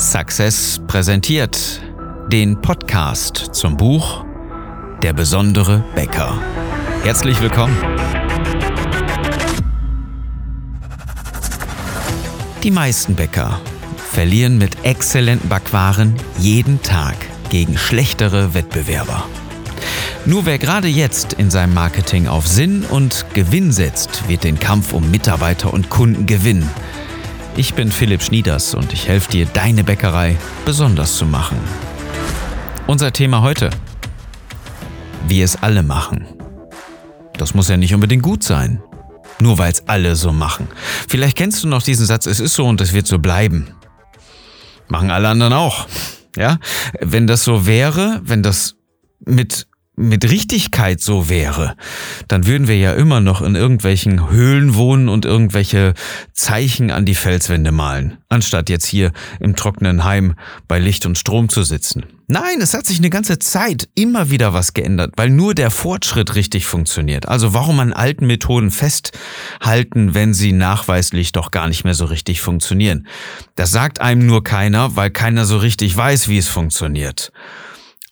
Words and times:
Success 0.00 0.80
präsentiert 0.86 1.82
den 2.32 2.58
Podcast 2.62 3.50
zum 3.52 3.76
Buch 3.76 4.24
Der 5.02 5.12
besondere 5.12 5.84
Bäcker. 5.94 6.40
Herzlich 7.02 7.38
willkommen. 7.42 7.76
Die 12.62 12.70
meisten 12.70 13.14
Bäcker 13.14 13.60
verlieren 13.98 14.56
mit 14.56 14.86
exzellenten 14.86 15.50
Backwaren 15.50 16.14
jeden 16.38 16.80
Tag 16.80 17.16
gegen 17.50 17.76
schlechtere 17.76 18.54
Wettbewerber. 18.54 19.26
Nur 20.24 20.46
wer 20.46 20.56
gerade 20.56 20.88
jetzt 20.88 21.34
in 21.34 21.50
seinem 21.50 21.74
Marketing 21.74 22.26
auf 22.26 22.48
Sinn 22.48 22.84
und 22.84 23.26
Gewinn 23.34 23.70
setzt, 23.70 24.26
wird 24.30 24.44
den 24.44 24.58
Kampf 24.58 24.94
um 24.94 25.10
Mitarbeiter 25.10 25.74
und 25.74 25.90
Kunden 25.90 26.24
gewinnen. 26.24 26.70
Ich 27.56 27.74
bin 27.74 27.90
Philipp 27.90 28.22
Schnieders 28.22 28.74
und 28.74 28.92
ich 28.92 29.08
helfe 29.08 29.30
dir, 29.30 29.46
deine 29.46 29.84
Bäckerei 29.84 30.36
besonders 30.64 31.16
zu 31.16 31.26
machen. 31.26 31.58
Unser 32.86 33.12
Thema 33.12 33.42
heute. 33.42 33.70
Wie 35.28 35.42
es 35.42 35.62
alle 35.62 35.82
machen. 35.82 36.26
Das 37.36 37.54
muss 37.54 37.68
ja 37.68 37.76
nicht 37.76 37.94
unbedingt 37.94 38.22
gut 38.22 38.44
sein. 38.44 38.82
Nur 39.40 39.58
weil 39.58 39.72
es 39.72 39.88
alle 39.88 40.16
so 40.16 40.32
machen. 40.32 40.68
Vielleicht 41.08 41.36
kennst 41.36 41.62
du 41.62 41.68
noch 41.68 41.82
diesen 41.82 42.06
Satz, 42.06 42.26
es 42.26 42.40
ist 42.40 42.54
so 42.54 42.66
und 42.66 42.80
es 42.80 42.92
wird 42.92 43.06
so 43.06 43.18
bleiben. 43.18 43.68
Machen 44.88 45.10
alle 45.10 45.28
anderen 45.28 45.52
auch. 45.52 45.86
Ja? 46.36 46.58
Wenn 47.00 47.26
das 47.26 47.42
so 47.42 47.66
wäre, 47.66 48.20
wenn 48.22 48.42
das 48.42 48.76
mit 49.24 49.66
mit 50.00 50.30
Richtigkeit 50.30 51.00
so 51.00 51.28
wäre, 51.28 51.76
dann 52.28 52.46
würden 52.46 52.68
wir 52.68 52.78
ja 52.78 52.94
immer 52.94 53.20
noch 53.20 53.42
in 53.42 53.54
irgendwelchen 53.54 54.30
Höhlen 54.30 54.74
wohnen 54.74 55.08
und 55.08 55.24
irgendwelche 55.24 55.94
Zeichen 56.32 56.90
an 56.90 57.04
die 57.04 57.14
Felswände 57.14 57.70
malen, 57.70 58.18
anstatt 58.28 58.70
jetzt 58.70 58.86
hier 58.86 59.12
im 59.38 59.56
trockenen 59.56 60.04
Heim 60.04 60.34
bei 60.66 60.78
Licht 60.78 61.06
und 61.06 61.18
Strom 61.18 61.48
zu 61.48 61.62
sitzen. 61.62 62.04
Nein, 62.32 62.60
es 62.60 62.74
hat 62.74 62.86
sich 62.86 62.98
eine 62.98 63.10
ganze 63.10 63.40
Zeit 63.40 63.88
immer 63.96 64.30
wieder 64.30 64.54
was 64.54 64.72
geändert, 64.72 65.14
weil 65.16 65.30
nur 65.30 65.52
der 65.52 65.72
Fortschritt 65.72 66.36
richtig 66.36 66.64
funktioniert. 66.64 67.28
Also 67.28 67.54
warum 67.54 67.80
an 67.80 67.92
alten 67.92 68.26
Methoden 68.26 68.70
festhalten, 68.70 70.14
wenn 70.14 70.32
sie 70.32 70.52
nachweislich 70.52 71.32
doch 71.32 71.50
gar 71.50 71.66
nicht 71.66 71.82
mehr 71.82 71.94
so 71.94 72.04
richtig 72.04 72.40
funktionieren? 72.40 73.08
Das 73.56 73.72
sagt 73.72 74.00
einem 74.00 74.26
nur 74.26 74.44
keiner, 74.44 74.94
weil 74.94 75.10
keiner 75.10 75.44
so 75.44 75.58
richtig 75.58 75.96
weiß, 75.96 76.28
wie 76.28 76.38
es 76.38 76.46
funktioniert. 76.46 77.32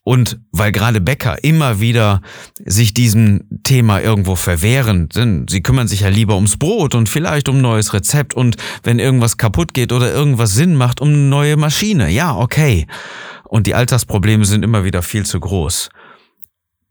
Und 0.08 0.40
weil 0.52 0.72
gerade 0.72 1.02
Bäcker 1.02 1.44
immer 1.44 1.80
wieder 1.80 2.22
sich 2.64 2.94
diesem 2.94 3.42
Thema 3.62 4.00
irgendwo 4.00 4.36
verwehren, 4.36 5.10
denn 5.10 5.44
sie 5.50 5.60
kümmern 5.60 5.86
sich 5.86 6.00
ja 6.00 6.08
lieber 6.08 6.34
ums 6.36 6.56
Brot 6.56 6.94
und 6.94 7.10
vielleicht 7.10 7.46
um 7.50 7.60
neues 7.60 7.92
Rezept 7.92 8.32
und 8.32 8.56
wenn 8.82 9.00
irgendwas 9.00 9.36
kaputt 9.36 9.74
geht 9.74 9.92
oder 9.92 10.10
irgendwas 10.10 10.54
Sinn 10.54 10.76
macht, 10.76 11.02
um 11.02 11.08
eine 11.08 11.18
neue 11.18 11.58
Maschine. 11.58 12.08
Ja, 12.08 12.34
okay. 12.34 12.86
Und 13.44 13.66
die 13.66 13.74
Alltagsprobleme 13.74 14.46
sind 14.46 14.64
immer 14.64 14.82
wieder 14.82 15.02
viel 15.02 15.26
zu 15.26 15.40
groß. 15.40 15.90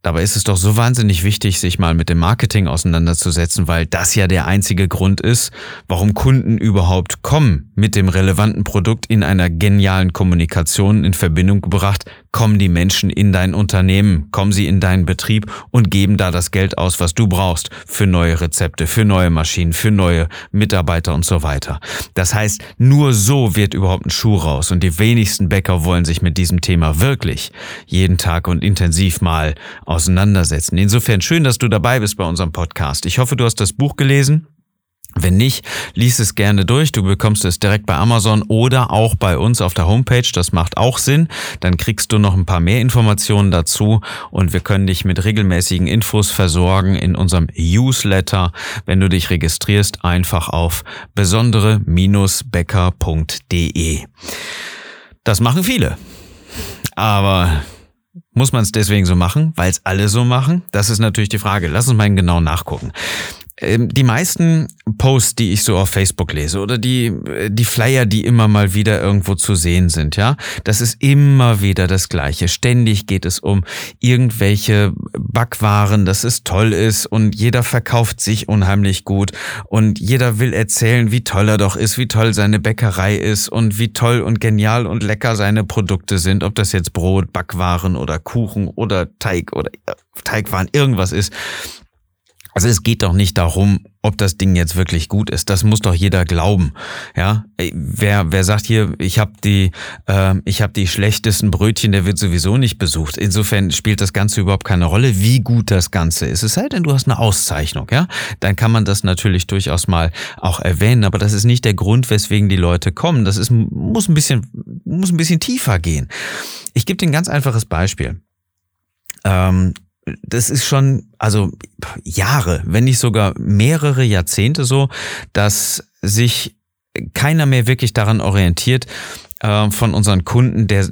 Dabei 0.08 0.24
ist 0.24 0.38
es 0.38 0.44
doch 0.44 0.56
so 0.56 0.78
wahnsinnig 0.78 1.26
wichtig, 1.26 1.60
sich 1.60 1.80
mal 1.80 1.94
mit 1.94 2.08
dem 2.08 2.20
Marketing 2.20 2.68
auseinanderzusetzen, 2.68 3.68
weil 3.68 3.86
das 3.88 4.16
ja 4.16 4.28
der 4.28 4.48
einzige 4.48 4.88
Grund 4.88 5.20
ist, 5.20 5.52
warum 5.90 6.14
Kunden 6.14 6.58
überhaupt 6.58 7.24
kommen. 7.24 7.74
Mit 7.76 7.94
dem 7.96 8.08
relevanten 8.08 8.64
Produkt 8.64 9.08
in 9.08 9.22
einer 9.22 9.50
genialen 9.50 10.14
Kommunikation 10.14 11.04
in 11.04 11.14
Verbindung 11.14 11.60
gebracht, 11.60 12.06
kommen 12.32 12.60
die 12.60 12.70
Menschen 12.70 13.10
in 13.10 13.32
dein 13.32 13.54
Unternehmen, 13.54 14.30
kommen 14.32 14.52
sie 14.52 14.68
in 14.68 14.80
deinen 14.80 15.06
Betrieb 15.06 15.52
und 15.72 15.92
geben 15.92 16.18
da 16.18 16.32
das 16.32 16.52
Geld 16.52 16.78
aus, 16.78 17.00
was 17.00 17.14
du 17.14 17.28
brauchst 17.28 17.70
für 17.86 18.08
neue 18.08 18.40
Rezepte, 18.42 18.88
für 18.88 19.06
neue 19.06 19.30
Maschinen, 19.30 19.74
für 19.74 19.92
neue 19.92 20.28
Mitarbeiter 20.52 21.14
und 21.14 21.26
so 21.26 21.44
weiter. 21.44 21.80
Das 22.14 22.34
heißt, 22.34 22.64
nur 22.78 23.14
so 23.14 23.56
wird 23.56 23.74
überhaupt 23.74 24.06
ein 24.06 24.12
Schuh 24.12 24.36
raus 24.36 24.72
und 24.72 24.84
die 24.84 25.00
wenigsten 25.00 25.50
Bäcker 25.50 25.84
wollen 25.84 26.06
sich 26.06 26.22
mit 26.22 26.38
diesem 26.38 26.62
Thema 26.62 27.00
wirklich 27.00 27.52
jeden 27.86 28.18
Tag 28.18 28.48
und 28.48 28.64
intensiv 28.64 29.22
mal 29.22 29.56
auseinandersetzen. 29.86 30.78
Insofern 30.78 31.22
schön, 31.22 31.44
dass 31.44 31.58
du 31.58 31.68
dabei 31.68 32.00
bist 32.00 32.18
bei 32.18 32.26
unserem 32.26 32.52
Podcast. 32.52 33.06
Ich 33.06 33.20
hoffe, 33.20 33.36
du 33.36 33.46
hast 33.46 33.60
das 33.60 33.74
Buch 33.74 33.96
gelesen. 33.96 34.48
Wenn 35.24 35.38
nicht, 35.38 35.66
lies 35.94 36.20
es 36.20 36.36
gerne 36.36 36.66
durch. 36.66 36.92
Du 36.92 37.04
bekommst 37.04 37.46
es 37.46 37.60
direkt 37.60 37.86
bei 37.86 37.96
Amazon 37.96 38.42
oder 38.44 38.92
auch 38.92 39.16
bei 39.16 39.38
uns 39.38 39.62
auf 39.62 39.74
der 39.74 39.88
Homepage. 39.88 40.28
Das 40.34 40.52
macht 40.52 40.78
auch 40.78 40.98
Sinn. 40.98 41.28
Dann 41.60 41.78
kriegst 41.78 42.12
du 42.12 42.18
noch 42.18 42.34
ein 42.34 42.46
paar 42.46 42.60
mehr 42.60 42.82
Informationen 42.82 43.52
dazu 43.52 44.02
und 44.32 44.54
wir 44.54 44.60
können 44.60 44.88
dich 44.88 45.06
mit 45.06 45.24
regelmäßigen 45.24 45.88
Infos 45.88 46.32
versorgen 46.32 46.96
in 46.96 47.16
unserem 47.16 47.48
Newsletter. 47.56 48.52
Wenn 48.86 49.00
du 49.00 49.10
dich 49.10 49.30
registrierst, 49.30 50.04
einfach 50.04 50.50
auf 50.50 50.84
besondere-becker.de. 51.16 54.04
Das 55.24 55.40
machen 55.40 55.64
viele. 55.64 55.98
Aber 56.96 57.62
muss 58.34 58.52
man 58.52 58.64
es 58.64 58.72
deswegen 58.72 59.06
so 59.06 59.16
machen, 59.16 59.54
weil 59.56 59.70
es 59.70 59.86
alle 59.86 60.10
so 60.10 60.24
machen? 60.24 60.64
Das 60.72 60.90
ist 60.90 61.00
natürlich 61.00 61.30
die 61.30 61.40
Frage. 61.40 61.68
Lass 61.68 61.88
uns 61.88 61.98
mal 61.98 62.14
genau 62.14 62.40
nachgucken. 62.40 62.92
Ähm, 63.60 63.90
die 63.90 64.04
meisten 64.04 64.68
Posts, 65.00 65.36
die 65.36 65.54
ich 65.54 65.64
so 65.64 65.78
auf 65.78 65.90
Facebook 65.90 66.32
lese 66.34 66.60
oder 66.60 66.78
die, 66.78 67.08
äh, 67.08 67.50
die 67.50 67.66
Flyer, 67.66 68.06
die 68.06 68.24
immer 68.24 68.48
mal 68.48 68.76
wieder 68.76 69.02
irgendwo 69.02 69.34
zu 69.34 69.56
sehen 69.56 69.90
sind, 69.90 70.16
ja, 70.16 70.38
das 70.64 70.80
ist 70.80 71.02
immer 71.02 71.60
wieder 71.62 71.88
das 71.88 72.08
Gleiche. 72.08 72.50
Ständig 72.50 73.08
geht 73.08 73.26
es 73.26 73.40
um 73.40 73.64
irgendwelche 74.00 74.94
Backwaren, 75.18 76.06
dass 76.06 76.24
es 76.24 76.44
toll 76.44 76.72
ist 76.72 77.08
und 77.08 77.36
jeder 77.36 77.64
verkauft 77.64 78.22
sich 78.22 78.48
unheimlich 78.48 79.06
gut 79.06 79.32
und 79.66 80.00
jeder 80.00 80.38
will 80.38 80.54
erzählen, 80.54 81.12
wie 81.12 81.24
toll 81.24 81.50
er 81.50 81.58
doch 81.58 81.76
ist, 81.76 81.98
wie 81.98 82.08
toll 82.08 82.36
seine 82.36 82.60
Bäckerei 82.60 83.16
ist 83.16 83.50
und 83.50 83.80
wie 83.80 83.92
toll 83.92 84.22
und 84.22 84.40
genial 84.40 84.86
und 84.86 85.02
lecker 85.02 85.36
seine 85.36 85.64
Produkte 85.64 86.20
sind, 86.20 86.44
ob 86.44 86.54
das 86.54 86.74
jetzt 86.74 86.94
Brot, 86.94 87.34
Backwaren 87.34 87.96
oder 87.96 88.20
Kuchen 88.20 88.68
oder 88.68 89.08
Teig 89.18 89.54
oder 89.54 89.72
äh, 89.88 89.94
Teigwaren 90.24 90.70
irgendwas 90.74 91.12
ist. 91.12 91.34
Also 92.58 92.70
es 92.70 92.82
geht 92.82 93.04
doch 93.04 93.14
nicht 93.14 93.38
darum, 93.38 93.82
ob 94.02 94.18
das 94.18 94.36
Ding 94.36 94.56
jetzt 94.56 94.76
wirklich 94.76 95.10
gut 95.10 95.30
ist. 95.30 95.52
Das 95.52 95.64
muss 95.64 95.80
doch 95.80 95.94
jeder 95.94 96.26
glauben. 96.26 96.74
Ja, 97.16 97.46
wer 97.72 98.32
wer 98.32 98.44
sagt 98.44 98.66
hier, 98.66 98.96
ich 98.98 99.20
habe 99.20 99.34
die 99.44 99.70
äh, 100.08 100.34
ich 100.44 100.64
habe 100.64 100.74
die 100.74 100.88
schlechtesten 100.88 101.52
Brötchen, 101.52 101.92
der 101.92 102.08
wird 102.08 102.18
sowieso 102.18 102.58
nicht 102.58 102.80
besucht. 102.80 103.16
Insofern 103.16 103.70
spielt 103.70 104.02
das 104.02 104.12
Ganze 104.12 104.42
überhaupt 104.42 104.64
keine 104.64 104.86
Rolle, 104.86 105.20
wie 105.20 105.42
gut 105.42 105.70
das 105.70 105.92
Ganze 105.92 106.26
ist. 106.26 106.42
Es 106.42 106.56
sei 106.56 106.68
denn, 106.68 106.82
du 106.82 106.94
hast 106.94 107.08
eine 107.08 107.20
Auszeichnung, 107.20 107.90
ja, 107.92 108.08
dann 108.40 108.56
kann 108.56 108.72
man 108.72 108.86
das 108.86 109.04
natürlich 109.04 109.46
durchaus 109.46 109.88
mal 109.88 110.12
auch 110.38 110.60
erwähnen. 110.60 111.04
Aber 111.04 111.20
das 111.20 111.34
ist 111.34 111.44
nicht 111.44 111.64
der 111.64 111.76
Grund, 111.76 112.10
weswegen 112.10 112.50
die 112.50 112.56
Leute 112.56 112.92
kommen. 112.92 113.24
Das 113.24 113.38
ist 113.38 113.52
muss 113.52 114.10
ein 114.10 114.16
bisschen 114.16 114.48
muss 114.84 115.12
ein 115.12 115.18
bisschen 115.18 115.40
tiefer 115.40 115.78
gehen. 115.78 116.10
Ich 116.74 116.88
gebe 116.88 116.98
dir 116.98 117.08
ein 117.08 117.12
ganz 117.12 117.28
einfaches 117.28 117.66
Beispiel. 117.66 118.20
Ähm, 119.26 119.76
das 120.24 120.50
ist 120.50 120.66
schon, 120.66 121.12
also 121.18 121.52
Jahre, 122.04 122.64
wenn 122.66 122.86
nicht 122.86 123.00
sogar 123.00 123.34
mehrere 123.38 124.04
Jahrzehnte 124.04 124.66
so, 124.66 124.90
dass 125.34 125.84
sich 126.02 126.56
keiner 127.14 127.46
mehr 127.46 127.68
wirklich 127.68 127.94
daran 127.94 128.22
orientiert, 128.22 128.88
äh, 129.40 129.70
von 129.70 129.94
unseren 129.94 130.26
Kunden, 130.26 130.68
der 130.68 130.88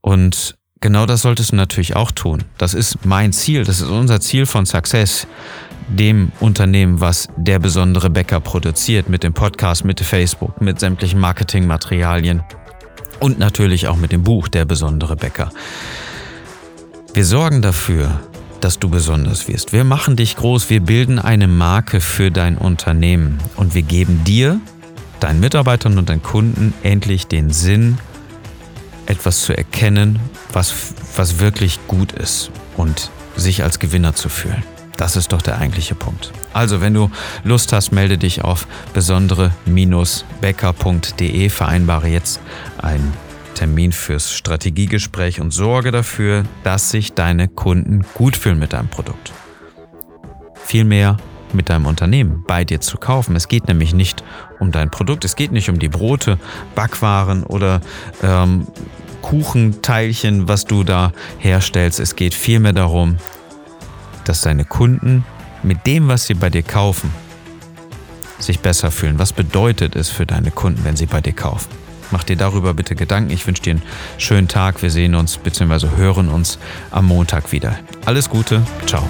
Und 0.00 0.56
Genau 0.84 1.06
das 1.06 1.22
solltest 1.22 1.52
du 1.52 1.56
natürlich 1.56 1.96
auch 1.96 2.10
tun. 2.10 2.44
Das 2.58 2.74
ist 2.74 3.06
mein 3.06 3.32
Ziel, 3.32 3.64
das 3.64 3.80
ist 3.80 3.88
unser 3.88 4.20
Ziel 4.20 4.44
von 4.44 4.66
Success, 4.66 5.26
dem 5.88 6.30
Unternehmen, 6.40 7.00
was 7.00 7.26
der 7.38 7.58
besondere 7.58 8.10
Bäcker 8.10 8.38
produziert, 8.38 9.08
mit 9.08 9.22
dem 9.22 9.32
Podcast, 9.32 9.86
mit 9.86 9.98
Facebook, 10.00 10.60
mit 10.60 10.78
sämtlichen 10.78 11.18
Marketingmaterialien 11.18 12.42
und 13.18 13.38
natürlich 13.38 13.88
auch 13.88 13.96
mit 13.96 14.12
dem 14.12 14.24
Buch 14.24 14.48
Der 14.48 14.66
besondere 14.66 15.16
Bäcker. 15.16 15.48
Wir 17.14 17.24
sorgen 17.24 17.62
dafür, 17.62 18.20
dass 18.60 18.78
du 18.78 18.90
besonders 18.90 19.48
wirst. 19.48 19.72
Wir 19.72 19.84
machen 19.84 20.16
dich 20.16 20.36
groß, 20.36 20.68
wir 20.68 20.82
bilden 20.82 21.18
eine 21.18 21.48
Marke 21.48 22.02
für 22.02 22.30
dein 22.30 22.58
Unternehmen 22.58 23.38
und 23.56 23.74
wir 23.74 23.80
geben 23.80 24.22
dir, 24.24 24.60
deinen 25.18 25.40
Mitarbeitern 25.40 25.96
und 25.96 26.10
deinen 26.10 26.22
Kunden 26.22 26.74
endlich 26.82 27.26
den 27.26 27.48
Sinn, 27.48 27.96
etwas 29.06 29.42
zu 29.42 29.56
erkennen, 29.56 30.18
was, 30.52 30.74
was 31.16 31.40
wirklich 31.40 31.78
gut 31.86 32.12
ist 32.12 32.50
und 32.76 33.10
sich 33.36 33.62
als 33.62 33.78
Gewinner 33.78 34.14
zu 34.14 34.28
fühlen. 34.28 34.62
Das 34.96 35.16
ist 35.16 35.32
doch 35.32 35.42
der 35.42 35.58
eigentliche 35.58 35.96
Punkt. 35.96 36.32
Also, 36.52 36.80
wenn 36.80 36.94
du 36.94 37.10
Lust 37.42 37.72
hast, 37.72 37.90
melde 37.90 38.16
dich 38.16 38.44
auf 38.44 38.68
besondere-becker.de, 38.92 41.48
vereinbare 41.48 42.06
jetzt 42.08 42.38
einen 42.80 43.12
Termin 43.54 43.92
fürs 43.92 44.32
Strategiegespräch 44.32 45.40
und 45.40 45.52
sorge 45.52 45.90
dafür, 45.90 46.44
dass 46.62 46.90
sich 46.90 47.14
deine 47.14 47.48
Kunden 47.48 48.04
gut 48.14 48.36
fühlen 48.36 48.58
mit 48.58 48.72
deinem 48.72 48.88
Produkt. 48.88 49.32
Viel 50.64 50.84
mehr 50.84 51.16
mit 51.52 51.70
deinem 51.70 51.86
Unternehmen 51.86 52.44
bei 52.46 52.64
dir 52.64 52.80
zu 52.80 52.98
kaufen. 52.98 53.36
Es 53.36 53.48
geht 53.48 53.68
nämlich 53.68 53.94
nicht 53.94 54.24
um 54.64 54.72
dein 54.72 54.90
Produkt, 54.90 55.24
es 55.24 55.36
geht 55.36 55.52
nicht 55.52 55.68
um 55.68 55.78
die 55.78 55.88
Brote, 55.88 56.38
Backwaren 56.74 57.44
oder 57.44 57.80
ähm, 58.22 58.66
Kuchenteilchen, 59.22 60.48
was 60.48 60.64
du 60.64 60.84
da 60.84 61.12
herstellst. 61.38 62.00
Es 62.00 62.16
geht 62.16 62.34
vielmehr 62.34 62.72
darum, 62.72 63.16
dass 64.24 64.40
deine 64.40 64.64
Kunden 64.64 65.24
mit 65.62 65.86
dem, 65.86 66.08
was 66.08 66.26
sie 66.26 66.34
bei 66.34 66.50
dir 66.50 66.62
kaufen, 66.62 67.10
sich 68.38 68.60
besser 68.60 68.90
fühlen. 68.90 69.18
Was 69.18 69.32
bedeutet 69.32 69.96
es 69.96 70.10
für 70.10 70.26
deine 70.26 70.50
Kunden, 70.50 70.84
wenn 70.84 70.96
sie 70.96 71.06
bei 71.06 71.20
dir 71.20 71.32
kaufen? 71.32 71.70
Mach 72.10 72.24
dir 72.24 72.36
darüber 72.36 72.74
bitte 72.74 72.94
Gedanken. 72.94 73.30
Ich 73.30 73.46
wünsche 73.46 73.62
dir 73.62 73.70
einen 73.72 73.82
schönen 74.18 74.48
Tag. 74.48 74.82
Wir 74.82 74.90
sehen 74.90 75.14
uns 75.14 75.38
bzw. 75.38 75.96
hören 75.96 76.28
uns 76.28 76.58
am 76.90 77.06
Montag 77.06 77.50
wieder. 77.52 77.78
Alles 78.04 78.28
Gute. 78.28 78.62
Ciao. 78.86 79.08